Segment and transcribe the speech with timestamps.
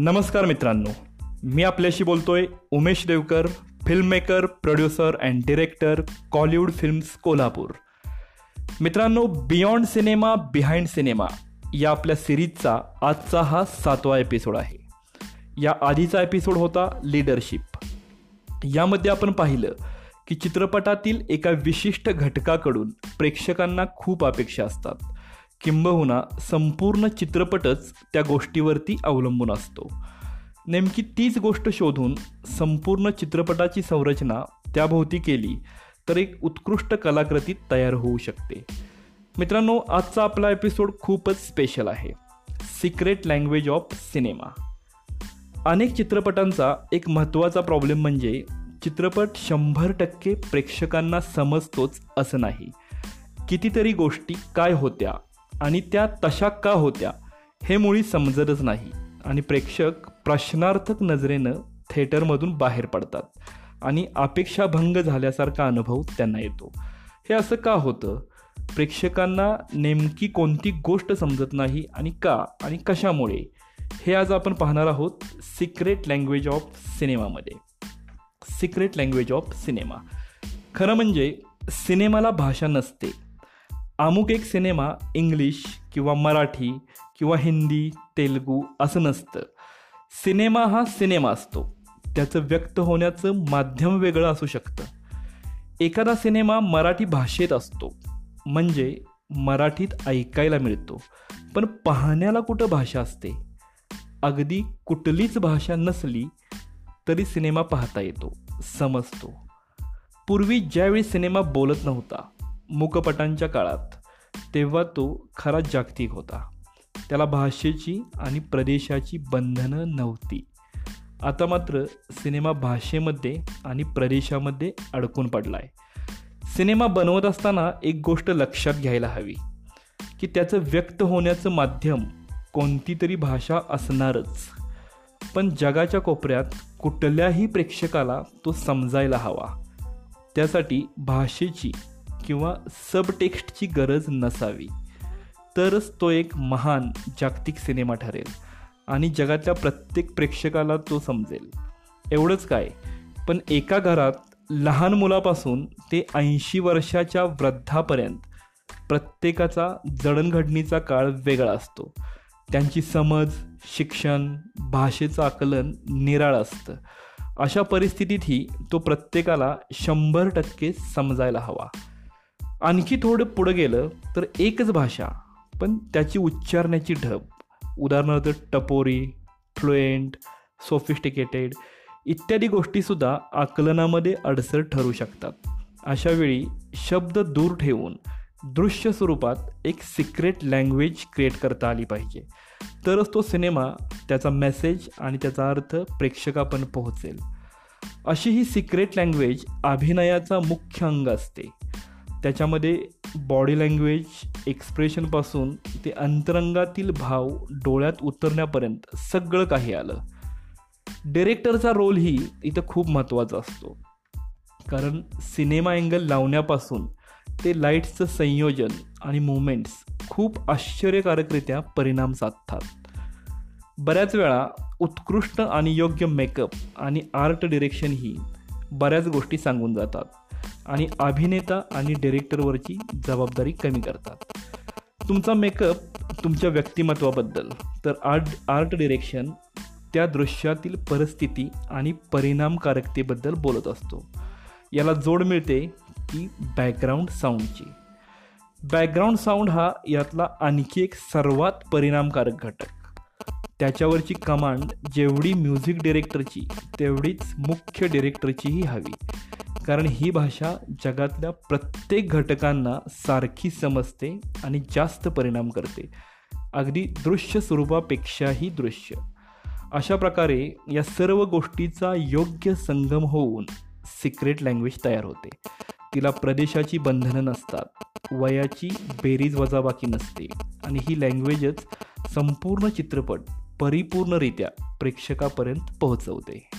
[0.00, 0.90] नमस्कार मित्रांनो.
[1.42, 3.46] मी आपल्याशी बोलतोय Umesh Devkar
[3.86, 7.70] filmmaker producer and director Kollywood films Kolhapur.
[8.80, 11.26] मित्रांनो बियॉन्ड सिनेमा बिहाइंड सिनेमा
[11.74, 14.76] या आपल्या सिरीजचा आजचा हा सातवा एपिसोड आहे.
[15.62, 17.78] या आधीचा एपिसोड होता लिडरशिप
[18.64, 19.72] यामध्ये आपण पाहिलं
[20.28, 22.88] की चित्रपटातील एका विशिष्ट घटकाकडून
[23.18, 25.17] प्रेक्षकांना खूप अपेक्षा असतात.
[25.64, 29.92] किंबहुना संपूर्ण चित्रपटच त्या गोष्टीवरती अवलंबून असतो.
[30.66, 32.14] नेमकी तीच गोष्ट शोधून
[32.46, 34.42] संपूर्ण चित्रपटाची संरचना
[34.74, 35.56] त्याभोवती केली
[36.08, 38.64] तर एक उत्कृष्ट कलाकृती तयार होऊ शकते.
[39.38, 42.12] मित्रांनो आजचा आपला एपिसोड खूपच स्पेशल आहे.
[42.80, 44.64] सिक्रेट लँग्वेज ऑफ सिनेमा
[45.66, 48.44] अनेक चित्रपटांचा एक महत्त्वाचा प्रॉब्लेम म्हणजे
[48.82, 52.70] चित्रपट शंभर टक्के प्रेक्षकांना समजतोच असं नाही.
[53.48, 55.12] कितीतरी गोष्टी काय होत्या
[55.60, 57.12] आणि त्या तशा का होत्या
[57.64, 58.90] हे मुळी समजतच नाही.
[59.24, 59.90] आणि प्रेक्षक
[60.24, 61.52] प्रश्नार्थक नजरेनं
[61.90, 63.22] थिएटरमधून बाहेर पडतात
[63.82, 66.72] आणि अपेक्षाभंग झाल्यासारखा अनुभव त्यांना येतो.
[67.28, 68.20] हे असं का होतं?
[68.58, 73.44] प्रेक्षकांना नेमकी कोणती गोष्ट समजत नाही आणि का आणि कशामुळे?
[73.80, 75.10] हे आज आपण पाहणार आहोत
[75.42, 76.64] सिक्रेट लँग्वेज ऑफ
[76.98, 77.52] सिनेमामध्ये.
[78.50, 79.94] Secret language of cinema.
[80.74, 81.38] खरं म्हणजे
[81.70, 83.27] सिनेमाला भाषा नसते.
[83.98, 86.78] अमुक एक सिनेमा इंग्लिश किंवा मराठी
[87.18, 89.40] किंवा हिंदी तेलगू असं नसतं.
[90.24, 91.76] सिनेमा हा सिनेमा असतो.
[92.16, 94.84] त्याचं व्यक्त होण्याचं माध्यम वेगळं असू शकतं.
[95.80, 97.96] एखादा सिनेमा मराठी भाषेत असतो.
[98.46, 101.02] म्हणजे मराठीत ऐकायला मिळतो.
[101.54, 103.30] पण पाहण्याला कुठं भाषा असते?
[104.22, 106.24] अगदी कुठलीच भाषा नसली
[107.08, 109.32] तरी सिनेमा पाहता येतो समजतो.
[110.28, 112.28] पूर्वी ज्यावेळी सिनेमा बोलत नव्हता
[112.70, 113.88] मुकपटांच्या काळात
[114.54, 116.48] तेव्हा तो खरा जागतिक होता.
[117.08, 120.44] त्याला भाषेची आणि प्रदेशाची बंधनं नव्हती.
[121.22, 125.68] आता मात्र सिनेमा भाषेमध्ये आणि प्रदेशामध्ये अडकून पडला आहे
[126.56, 129.34] सिनेमा बनवत असताना एक गोष्ट लक्षात घ्यायला हवी
[130.20, 132.04] की त्याचं व्यक्त होण्याचं माध्यम
[132.52, 134.48] कोणती तरी भाषा असणारच.
[135.34, 136.44] पण जगाच्या कोपऱ्यात
[136.78, 139.64] कुठल्याही प्रेक्षकाला तो समजायला हवा.
[140.36, 141.72] त्यासाठी भाषेची
[142.28, 142.54] किंवा
[142.92, 144.68] सबटेक्स्टची गरज नसावी.
[145.56, 146.90] तरच तो एक महान
[147.20, 148.26] जागतिक सिनेमा ठरेल
[148.88, 151.50] आणि जगातल्या प्रत्येक प्रेक्षकाला तो समजेल.
[152.12, 152.68] एवढंच काय
[153.28, 154.12] पण एका घरात
[154.50, 158.18] लहान मुलापासून ते ऐंशी वर्षाच्या वृद्धापर्यंत
[158.88, 161.94] प्रत्येकाचा जडणघडणीचा काळ वेगळा असतो.
[162.52, 163.34] त्यांची समज
[163.76, 166.74] शिक्षण भाषेचं आकलन निराळ असतं.
[167.38, 171.66] अशा परिस्थितीतही तो प्रत्येकाला शंभर टक्के समजायला हवा.
[172.62, 175.08] आणखी थोडं पुढं गेलं तर एकच भाषा
[175.60, 177.20] पण त्याची उच्चारण्याची ढब.
[177.78, 179.06] उदाहरणार्थ टपोरी
[179.56, 180.16] फ्लुएंट
[180.68, 181.54] सोफिस्टिकेटेड
[182.06, 185.32] इत्यादी गोष्टीसुद्धा आकलनामध्ये अडसर ठरू शकतात.
[185.86, 187.96] अशावेळी शब्द दूर ठेवून
[188.44, 192.20] दृश्य स्वरूपात एक सिक्रेट लँग्वेज क्रिएट करता आली पाहिजे.
[192.86, 193.64] तरच तो सिनेमा
[194.08, 197.18] त्याचा मेसेज आणि त्याचा अर्थ प्रेक्षकापण पोहोचेल.
[198.06, 201.42] अशी ही सिक्रेट लँग्वेज अभिनयाचा मुख्य अंग असते.
[202.22, 202.84] त्याच्यामध्ये
[203.16, 204.04] बॉडी लँग्वेज
[204.46, 209.94] एक्सप्रेशनपासून ते अंतरंगातील भाव डोळ्यात उतरण्यापर्यंत सगळं काही आलं.
[211.06, 213.78] डिरेक्टरचा रोलही इथं खूप महत्त्वाचा असतो.
[214.70, 216.86] कारण सिनेमा अँगल लावण्यापासून
[217.44, 218.68] ते लाईट्सचं संयोजन
[219.02, 219.70] आणि मुवमेंट्स
[220.10, 222.60] खूप आश्चर्यकारकरित्या परिणाम साधतात.
[223.78, 224.46] बऱ्याच वेळा
[224.78, 228.16] उत्कृष्ट आणि योग्य मेकअप आणि आर्ट डिरेक्शन ही
[228.72, 230.27] बऱ्याच गोष्टी सांगून जातात.
[230.68, 234.16] आणि अभिनेता आणि डिरेक्टरवरची जबाबदारी कमी करतात.
[235.08, 235.76] तुमचा मेकअप
[236.24, 237.48] तुमच्या व्यक्तिमत्वाबद्दल
[237.84, 239.30] तर आर्ट आर्ट डिरेक्शन
[239.94, 244.06] त्या दृश्यातील परिस्थिती आणि परिणामकारकतेबद्दल बोलत असतो.
[244.72, 245.60] याला जोड मिळते
[245.98, 247.64] की बॅकग्राऊंड साऊंडची
[248.72, 252.66] बॅकग्राऊंड साऊंड हा यातला आणखी एक सर्वात परिणामकारक घटक.
[253.60, 256.48] त्याच्यावरची कमांड जेवढी म्युझिक डिरेक्टरची
[256.80, 258.92] तेवढीच मुख्य डिरेक्टरचीही हवी.
[259.68, 265.90] कारण ही भाषा जगातल्या प्रत्येक घटकांना सारखी समजते आणि जास्त परिणाम करते.
[266.54, 269.00] अगदी दृश्य स्वरूपापेक्षाही दृश्य.
[269.72, 273.44] अशा प्रकारे या सर्व गोष्टीचा योग्य संगम होऊन
[273.84, 275.28] सिक्रेट लँग्वेज तयार होते.
[275.94, 277.64] तिला प्रदेशाची बंधनं नसतात
[278.12, 278.68] वयाची
[279.02, 280.26] बेरीज वजाबाकी नसते
[280.64, 281.66] आणि ही लँग्वेजच
[282.14, 283.20] संपूर्ण चित्रपट
[283.60, 286.50] परिपूर्णरित्या प्रेक्षकापर्यंत पोहोचवते.